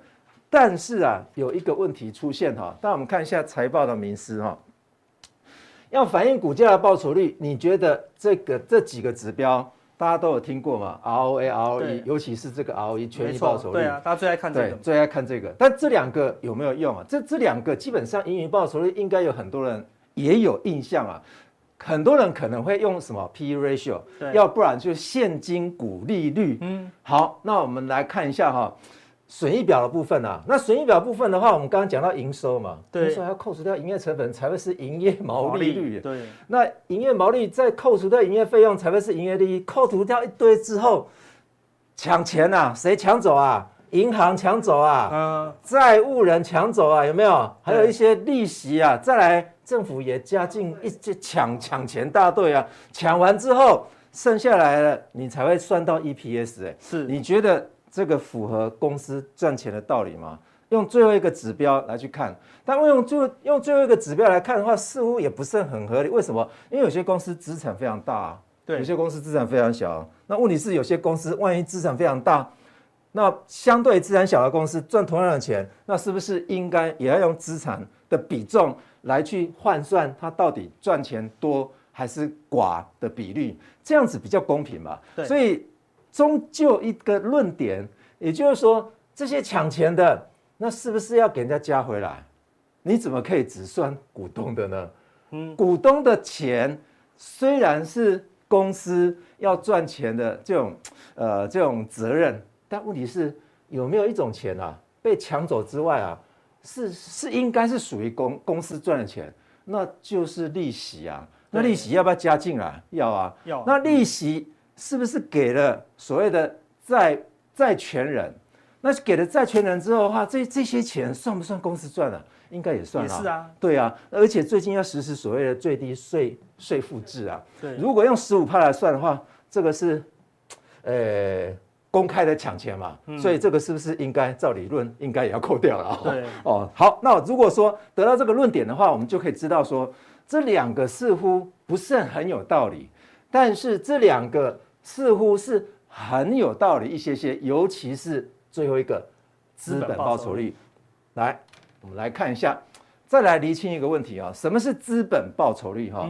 [0.50, 4.58] 但是啊，有一个问题出现哈，那我们看一下财报的名师哈，
[5.90, 9.70] 要反映股价的报酬率，你觉得这个这几个指标？
[10.04, 15.56] 大家都有听过嘛？ROA、ROE，尤其是这个 ROE 权益报酬率，对啊，大家最爱看这个，最爱看这个。
[15.58, 17.06] 但这两个有没有用啊？
[17.08, 19.86] 这这两个基本上盈余报酬率应该有很多人
[20.16, 21.24] 也有印象啊。
[21.80, 24.02] 很多人可能会用什么 P/E ratio，
[24.34, 26.58] 要不然就是现金股利率。
[26.60, 28.76] 嗯，好，那我们来看一下哈。
[29.36, 36.00] 损益表的部分啊，那损益表部分的话，我们刚刚讲到营收嘛，营收还要扣除掉营业成本才会是营业毛利率。
[36.00, 39.62] 对，那营业毛利再扣除掉营业费用才会是营业利益。
[39.62, 41.10] 扣除掉一堆之后，
[41.96, 42.74] 抢钱呐、啊？
[42.76, 43.68] 谁抢走啊？
[43.90, 45.10] 银行抢走啊？
[45.12, 47.04] 嗯，债务人抢走啊？
[47.04, 47.52] 有没有？
[47.64, 48.96] 还有一些利息啊？
[48.98, 52.64] 再来，政府也加进一些抢抢钱大队啊！
[52.92, 56.68] 抢完之后，剩下来了，你才会算到 EPS、欸。
[56.68, 57.68] 哎，是，你觉得？
[57.94, 60.40] 这个符合公司赚钱的道理吗？
[60.70, 66.10] 用最后一个指标来去看，但用最用最后一个指标来看的话，似乎也不是很合理。
[66.10, 66.50] 为什么？
[66.72, 70.10] 因为有些公司资产非常大啊，对，有些公司资产非常小。
[70.26, 72.50] 那问题是，有些公司万一资产非常大，
[73.12, 83.56] 那相对资产小的公司赚同样的钱，那是不是应该也要用资产的比重来去换算它到底赚钱多还是寡的比率？
[83.84, 85.00] 这样子比较公平吧？
[85.16, 85.64] 对，所以。
[86.14, 92.24] 终究一个论点，也就是说，这些抢钱的，那是不是要给人家加回来？
[92.84, 94.90] 你怎么可以只算股东的呢？
[95.32, 96.80] 嗯，股东的钱
[97.18, 100.76] 虽然是公司要赚钱的这种
[101.16, 103.36] 呃这种责任，但问题是
[103.70, 106.20] 有没有一种钱啊被抢走之外啊，
[106.62, 109.34] 是是应该是属于公公司赚的钱，
[109.66, 111.28] 那就是利息啊。
[111.50, 112.84] 那利息要不要加进来？
[112.92, 113.64] 要啊，要。
[113.66, 114.53] 那利息。
[114.76, 116.56] 是不是给了所谓的
[116.86, 117.18] 债
[117.54, 118.34] 债权人？
[118.82, 122.22] 那给了债权人之后的话，这这些钱算不算公司赚了？
[122.50, 123.22] 应该也算啊。
[123.22, 123.96] 是啊，对啊。
[124.10, 127.42] 而且最近要实施所谓的最低税税负制啊。
[127.62, 127.78] 对。
[127.78, 130.04] 如果用十五帕来算的话，这个是
[130.82, 131.48] 呃
[131.90, 133.00] 公开的抢钱嘛。
[133.18, 136.00] 所以这个是不是应该照理论应该也要扣掉了？
[136.04, 136.26] 对。
[136.44, 137.00] 哦，好。
[137.02, 139.90] 那如果说得到这个论点的话，我们就可以知道说，
[140.28, 142.90] 这两个似乎不是很有道理。
[143.34, 149.04] 但是这两个似乎是很有道理一些些，尤其是最后一个
[149.56, 150.56] 资本报酬率。
[151.16, 151.40] 来，
[151.82, 152.62] 我们来看一下，
[153.08, 155.90] 再来厘清一个问题啊，什么是资本报酬率？
[155.90, 156.08] 哈，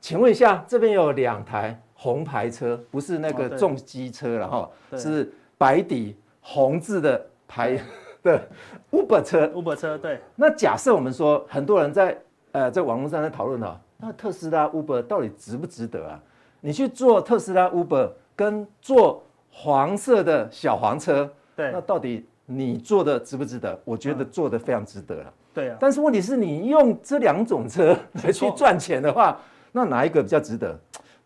[0.00, 7.78] 请问一下，这边有两台红牌车，不是那个重机车了哈，是白底红字的牌
[8.24, 8.48] 的
[8.90, 9.46] Uber 车。
[9.48, 10.18] Uber 车，对。
[10.34, 12.18] 那假设我们说，很多人在
[12.52, 16.18] 呃在网络上在讨论哈，那特斯拉 Uber 到底值不值得啊？
[16.60, 23.80] 你去做特斯拉 Uber，跟做黄色的小黄车，对，那到底你做的值不值得？
[23.84, 25.32] 我觉得做的非常值得了。
[25.54, 25.76] 对啊。
[25.78, 29.40] 但是问题是你用这两种车 来去赚钱的话，
[29.72, 30.78] 那哪一个比较值得？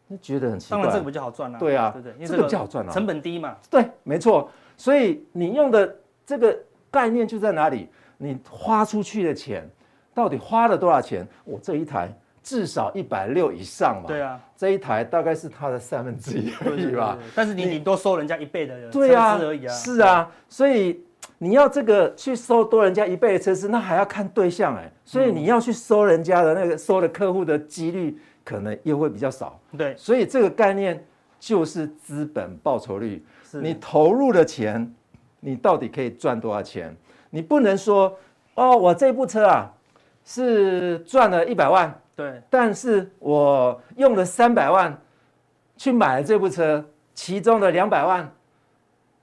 [0.07, 0.79] 你觉得很奇怪。
[0.79, 1.59] 当然这个比较好赚啊。
[1.59, 3.57] 对啊，对对，这个比较好赚啊，成本低嘛。
[3.71, 4.51] 对，没错。
[4.77, 6.59] 所以你用的这个
[6.91, 7.89] 概念就在哪里？
[8.19, 9.69] 你花出去的钱
[10.15, 11.27] 到底花了多少钱？
[11.45, 12.13] 我这一台。
[12.43, 17.17] 至少一百六以上嘛，对啊，这一台大概是它的三分之一而已吧。
[17.37, 19.73] 但是你顶多收人家一倍的车资而已啊。
[19.73, 21.01] 是啊，所以
[21.39, 24.91] 你要这个去收多人家一倍的车资，那还要看对象哎。
[25.05, 29.61] 所以你要去收人家的那个收的客户的几率，可能又会比较少。
[29.79, 31.05] 对，所以这个概念
[31.39, 33.25] 就是资本报酬率。
[33.49, 34.93] 是你投入的钱，
[35.39, 36.97] 你到底可以赚多少钱？
[37.31, 38.17] 你不能说
[38.57, 39.73] 哦，我这部车啊
[40.25, 41.97] 是赚了一百万。
[42.23, 44.97] 对，但是我用了三百万
[45.77, 48.33] 去买了这部车，其中的两百万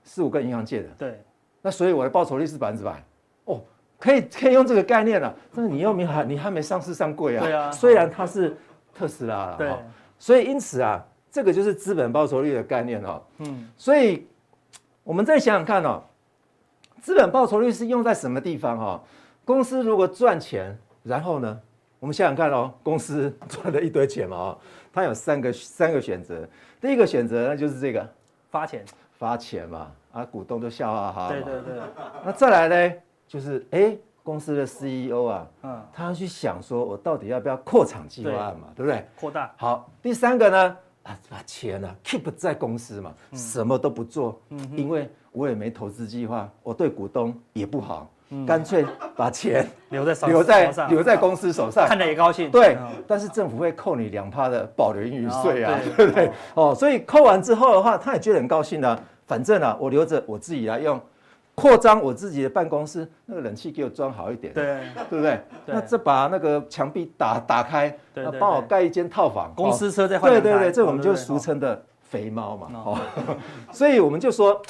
[0.04, 0.88] 是我跟银行借的。
[0.98, 1.22] 对，
[1.62, 3.02] 那所以我的报酬率是百分之百。
[3.46, 3.62] 哦，
[3.98, 5.34] 可以可以用这个概念了。
[5.54, 7.42] 但是你又没还你还没上市上柜啊。
[7.42, 7.72] 对啊。
[7.72, 8.54] 虽然它是
[8.94, 9.56] 特斯拉了。
[9.56, 9.74] 对。
[10.18, 13.22] 所以因此啊，这个就是资本报酬率的概念哦。
[13.38, 13.68] 嗯。
[13.78, 14.26] 所以
[15.02, 16.02] 我们再想想看哦，
[17.00, 19.02] 资本报酬率是用在什么地方哈？
[19.42, 21.58] 公司如果赚钱，然后呢，
[22.00, 24.58] 我们想想看哦，公司赚了一堆钱嘛哦，
[24.92, 26.48] 它有三个三个选择。
[26.80, 28.08] 第一个选择那就是这个
[28.50, 29.92] 发钱，发钱嘛。
[30.12, 31.28] 啊，股东都笑哈哈。
[31.28, 31.80] 对对对。
[32.24, 32.94] 那再来呢，
[33.28, 39.06] 就是哎，公司的 CEO 啊，嗯，他要去想说，我到底要不要扩厂计划案嘛，对，对不对？
[39.14, 39.52] 扩大。
[39.56, 48.84] 好，第三个呢，啊，把钱啊 keep 在公司嘛，嗯、什么都不做，嗯，因为我也没投资计划，我对股东也不好，嗯、干脆
[49.16, 52.50] 把钱 留在留在留在公司手上，看着也高兴。
[52.50, 56.26] 对，嗯、但是政府会扣你两趴的保留盈余税啊，哦、对不对？
[56.54, 59.00] 哦，哦，所以扣完之后的话，他也觉得很高兴的、啊。
[59.26, 61.00] 反正啊，我留着我自己来用，
[61.54, 65.40] 扩张我自己的办公室，那个冷气给我装好一点，对，对不对？
[65.66, 70.30] 那这把那个墙壁打打开，那帮我盖一间套房，公司车再换。
[70.32, 72.68] 对对对，这我们就俗称的肥猫嘛。
[72.72, 72.98] 哦，
[73.70, 74.60] 所以我们就说，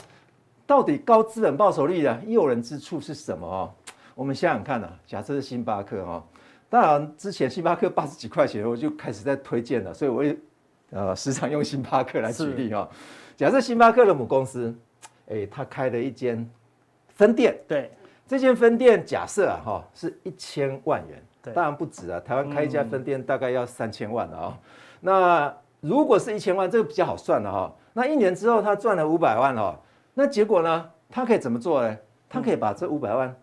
[0.71, 3.75] 到底高资本报酬率的诱人之处是什么哦？
[4.15, 6.23] 我们想想看啊，假设是星巴克哦，
[6.69, 10.37] 当然之前星巴克八十几块钱我就开始在推荐了，所以我也
[10.91, 12.89] 呃时常用星巴克来举例啊。
[13.37, 14.73] 假设星巴克的母公司，
[15.29, 16.49] 哎，他开了一间
[17.17, 17.91] 分店，对，
[18.29, 24.57] 这间分店假设啊，哈，是一千万元，对，当然不止啊，台湾开一家分店大概要三千万的啊。
[25.01, 27.75] 那如果是一千万，这个比较好算的哈。
[27.93, 29.75] 那一年之后他赚了五百万哦，
[30.21, 31.97] 那结果呢，他可以怎么做呢？
[32.29, 33.35] 他可以把这五百万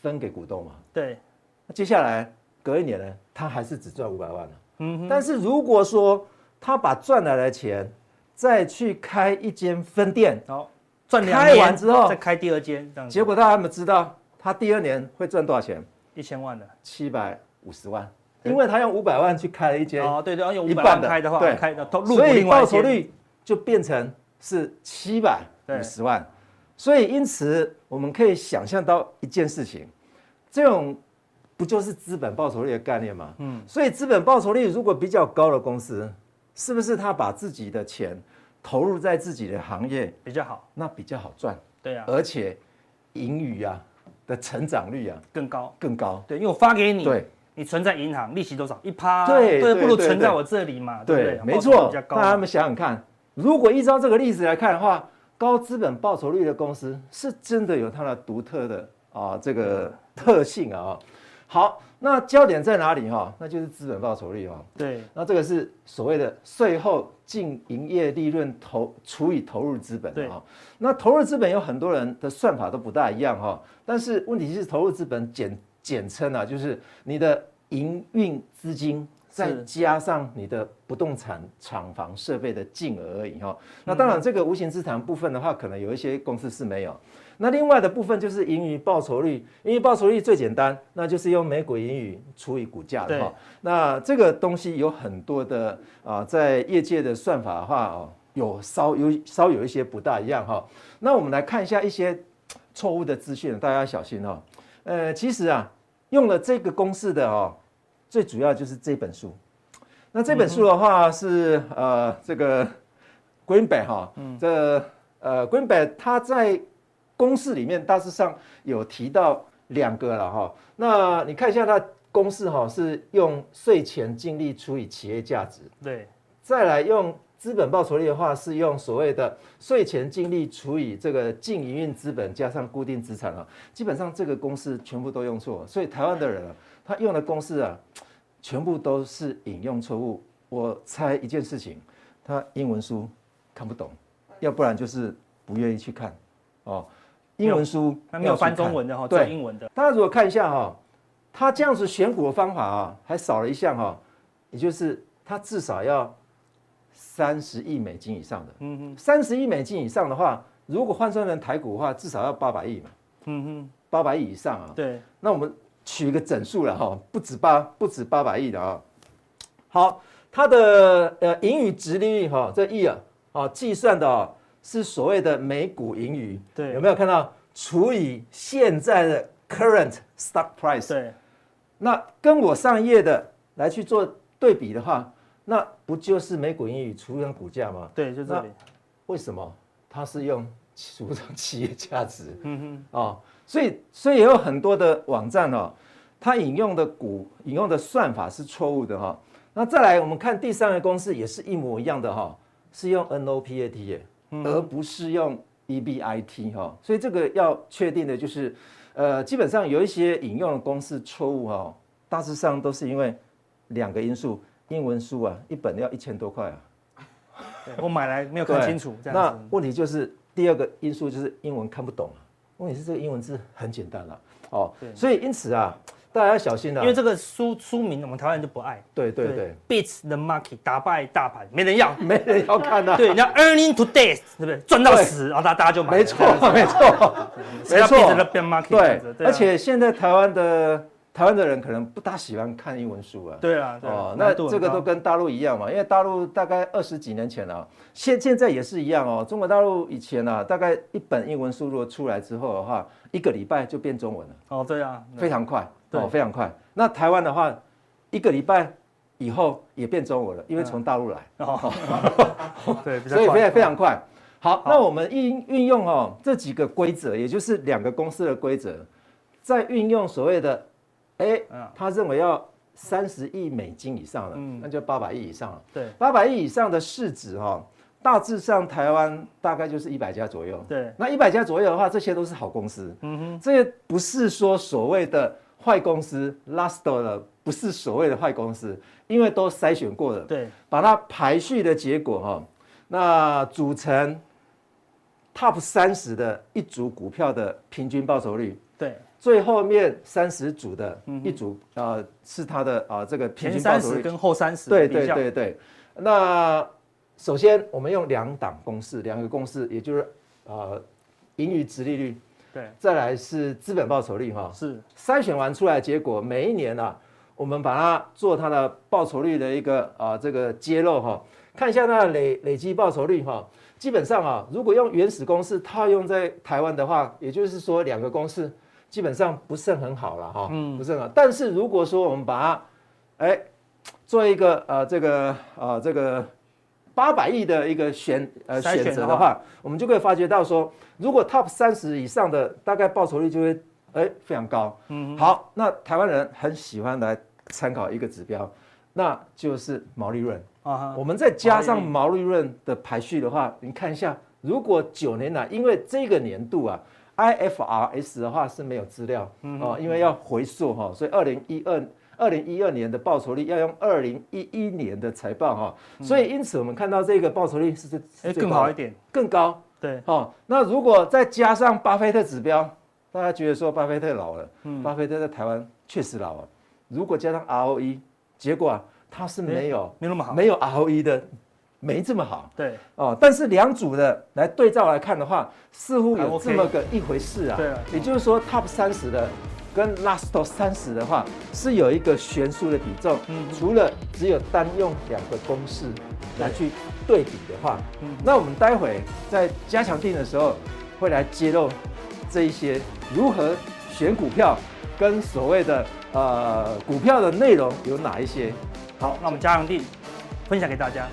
[0.00, 0.72] 分给股东嘛？
[0.92, 1.18] 对。
[1.66, 4.50] 那接下来隔一年呢，他还是只赚五百万了。
[4.78, 5.08] 嗯哼。
[5.08, 6.26] 但是如果说
[6.58, 7.92] 他把赚来的钱
[8.34, 10.70] 再去开一间分店，好
[11.06, 15.84] 赚开完之后再开第二间，这样结果大家有没有知道，他第二年会赚多少钱？
[16.14, 18.10] 一千万的，七百五十万，
[18.44, 23.12] 因为他用五百万去开了一间，哦，对对，用五百万开的话，对，开的，所以报酬率
[23.44, 26.26] 就变成是七百五十万，
[26.76, 29.88] 所以因此我们可以想象到一件事情，
[30.50, 30.96] 这种
[31.56, 33.34] 不就是资本报酬率的概念吗？
[33.38, 36.12] 嗯，所以资本报酬率如果比较高的公司，
[36.54, 38.20] 是不是他把自己的钱
[38.62, 42.56] 投入在自己的行业比较好，那比较好赚，对啊，而且
[43.14, 43.80] 盈余啊
[44.26, 48.78] 的成长率啊更高更高，对，因为我发给你，对，你存在银行利息多少？
[48.82, 51.90] 一趴，对，对，不如存在我这里嘛，对，对，没错。
[51.92, 53.02] 那他们想想看，
[53.34, 55.08] 如果依照这个例子来看的话，
[55.42, 60.96] 高资本报酬率的公司是真的有它的独特的啊这个特性啊。
[61.48, 63.34] 好，那焦点在哪里哈？
[63.40, 64.64] 那就是资本报酬率哈。
[64.76, 70.40] 对，那这个是所谓的税后净营业利润投除以投入资本哈。
[70.78, 73.60] 那投入资本有很多人的算法都不大一样哈。
[73.84, 83.56] 但是问题是投入资本简简称啊，就是你的营运资金再加上你的不动产厂房设备的净额而已哈。
[83.82, 86.94] 那当然这个无形资产部分的话，可能有一些公司是没有。
[87.38, 93.32] 那另外的部分就是盈余报酬率，盈余报酬率最简单，那就是用每股盈余除以股价的哈。
[93.62, 100.62] 那这个东西有很多的啊，在业界的算法的话哦，有稍有稍有一些不大一样哈。
[101.00, 102.16] 那我们来看一下一些
[102.74, 104.40] 错误的资讯，大家要小心哦。
[104.84, 105.72] 呃，其实啊，
[106.10, 107.56] 用了这个公式的哦，
[108.12, 109.34] 最主要就是这本书。
[110.10, 112.62] 那这本书的话是呃这个
[113.46, 114.84] Greenberg 哈，这
[115.18, 116.60] 呃 Greenberg 他在
[117.16, 126.06] 公式里面大致上有提到两个了哈，那你看一下它公式哈，是用税前净利除以企业价值，对，
[126.42, 137.78] 再来用资本报酬率的话是用所谓的税前净利除以这个净营运资本加上固定资产啊，基本上这个公式全部都用错，所以台湾的人啊，他用的公式啊，
[138.40, 140.22] 全部都是引用错误。
[140.48, 141.80] 我猜一件事情，
[142.24, 143.08] 他英文书
[143.54, 143.90] 看不懂，
[144.40, 145.14] 要不然就是
[145.46, 146.14] 不愿意去看
[146.64, 146.86] 哦。
[147.38, 149.68] 英文书没有，没有翻中文的哈，对，英文的。
[149.70, 150.76] 大家如果看一下哈，
[151.32, 153.98] 他这样子选股的方法啊，还少了一项哈，
[154.50, 156.14] 也就是他至少要
[156.92, 158.52] 三十亿美金以上的。
[158.58, 162.90] 嗯哼，三十亿美金以上的话，如果换算成台股的话，至少要八百亿嘛。
[163.24, 164.70] 嗯哼，八百亿以上啊。
[164.76, 165.52] 对，那我们
[165.84, 168.80] 取一个整数了哈，不止八，不止八百亿的啊。
[169.68, 172.96] 好，它的呃盈余值利率哈，这亿啊，
[173.32, 174.34] 啊计算的。
[174.64, 180.86] 是所谓的每股盈余，对，有没有看到除以现在的 current stock price？
[180.86, 181.12] 对，
[181.78, 184.08] 那跟我上一页的来去做
[184.38, 185.12] 对比的话，
[185.44, 187.90] 那不就是每股盈余除以股价吗？
[187.92, 188.48] 对，就这里。
[189.06, 189.52] 为什么
[189.90, 195.72] 它是用组成企业价值，嗯哼，哦，所以所以也有很多的网站哦，
[196.20, 199.18] 它引用的股引用的算法是错误的哈、哦。
[199.54, 202.36] 那再来我们看第三个公式也是一模一样的哈、哦，
[202.72, 204.06] 是用 NOPAT 耶，
[204.44, 208.54] 而不是用 EBIT 哈、哦，所以这个要确定的就是，
[208.94, 211.74] 呃，基本上有一些引用的公式错误哈，
[212.08, 213.14] 大致上都是因为
[213.68, 216.58] 两个因素，英文书啊一本要一千多块啊。
[217.78, 222.18] 我买来没有看清楚，那问题就是第二个因素就是英文看不懂啊。
[222.62, 224.18] 问题是这个英文字很简单了
[224.50, 225.76] 哦，所以因此啊，
[226.12, 228.82] 大家要小心了，因为这个书书名我们台湾人就不爱。
[228.94, 232.96] 对对对，beats the market，打败大盘，没人要， 没人要看的。
[232.96, 234.58] 对，人家 earning to death，对不对？
[234.66, 235.92] 赚到死，然后大大家就买。
[235.92, 237.16] 没错， 没错，
[237.70, 238.14] 没错。
[238.68, 240.86] 对，而且现在台湾的。
[241.14, 243.36] 台湾的人可能不大喜欢看英文书啊。
[243.38, 249.22] 对啊，哦，那这个都跟大陆一样嘛，因为大陆大概二十几年前了，现现在也是一样哦。
[249.22, 254.34] 中国大陆以前啊，大概一本英文书如果出来之后的话，一个礼拜就变中文了。
[254.48, 256.50] 哦，对啊，非常快，哦，非常快。
[256.72, 257.54] 那台湾的话，
[258.10, 258.72] 一个礼拜
[259.18, 261.18] 以后也变中文了，因为从大陆来。
[261.36, 261.72] 哦，
[262.82, 264.02] 对，所以非常非常快。
[264.40, 268.74] 好，那我们运运用哦这几个规则，也就是两个公司的规则，
[269.42, 270.64] 在运用所谓的。
[271.22, 271.42] 哎，
[271.74, 272.42] 他认为要
[272.74, 275.62] 三十亿美金以上了，嗯，那就八百亿以上了。
[275.72, 277.64] 对，八百亿以上的市值哈，
[278.02, 280.64] 大致上台湾大概就是一百家左右。
[280.66, 282.96] 对，那一百家左右的话，这些都是好公司。
[283.02, 290.24] 嗯哼，这些不是说所谓的坏公司，last 的不是所谓的坏公司，因为都筛选过了。
[290.24, 292.44] 对，把它排序的结果哈，
[292.88, 294.18] 那组成
[295.34, 298.58] top 三十的一组股票的平均报酬率。
[298.78, 298.96] 对。
[299.22, 304.02] 最后面三十组的一组啊、呃，是它的啊、呃、这个平均报酬率。
[304.02, 305.56] 跟后三十对对对对。
[305.94, 306.68] 那
[307.16, 310.04] 首先我们用两档公式，两个公式，也就是
[310.44, 310.82] 呃
[311.36, 312.16] 盈余值利率，
[312.52, 314.80] 对，再来是资本报酬率哈，是。
[314.98, 316.98] 筛选完出来结果，每一年啊，
[317.36, 321.22] 我们把它做它的报酬率的一个啊、呃、这个揭露哈，
[321.54, 323.48] 看一下它的累累积报酬率哈，
[323.78, 328.50] 基本上啊，如果用原始公式套用在台湾的话，也就是说两个公式。
[328.92, 331.08] 基本上不是很好了哈，嗯，不是很好。
[331.14, 332.62] 但是如果说我们把它，
[333.24, 333.40] 哎，
[334.04, 336.22] 做一个呃这个呃这个
[336.94, 343.58] 八百亿的一个选呃选择的话，我们就可以发觉到说，如果 top 三十以上的大概报酬率就会
[343.92, 344.78] 哎非常高。
[344.88, 348.52] 嗯，好，那台湾人很喜欢来参考一个指标，
[348.92, 350.94] 那就是毛利润啊。
[350.98, 356.78] 我们再加上毛利润的排序的话，你看一下，如果九年来，因为这个年度啊。
[357.22, 361.80] IFRS 的话是没有资料哦，因为要回溯哈，所以二零一二
[362.16, 370.32] 二零一二年的报酬率要用二零一一年的财报哈，所以因此我们看到这个报酬率是是更好一点，更高对哦。
[370.46, 372.68] 那如果再加上巴菲特指标，
[373.12, 374.48] 大家觉得说巴菲特老了，
[374.82, 376.48] 巴菲特在台湾确实老了。
[376.88, 377.98] 如果加上 ROE，
[378.36, 381.22] 结果啊，他是没有没那么好，没有 ROE 的。
[381.84, 387.56] 没这么好，对哦，但是两组的来对照来看的话，似乎有这么个一回事啊。
[387.56, 389.28] 对啊，也就是说，Top 三十的
[389.74, 393.18] 跟 Last 三十的话，是有一个悬殊的比重。
[393.26, 395.86] 嗯，除了只有单用两个公式
[396.38, 396.70] 来去
[397.04, 400.54] 对比的话，嗯，那我们待会在加强定的时候
[401.00, 401.68] 会来揭露
[402.30, 402.80] 这一些
[403.12, 403.56] 如何
[403.90, 404.56] 选股票
[404.96, 408.52] 跟所谓的呃股票的内容有哪一些。
[409.00, 409.82] 好，那我们加强定
[410.48, 411.08] 分享给大家。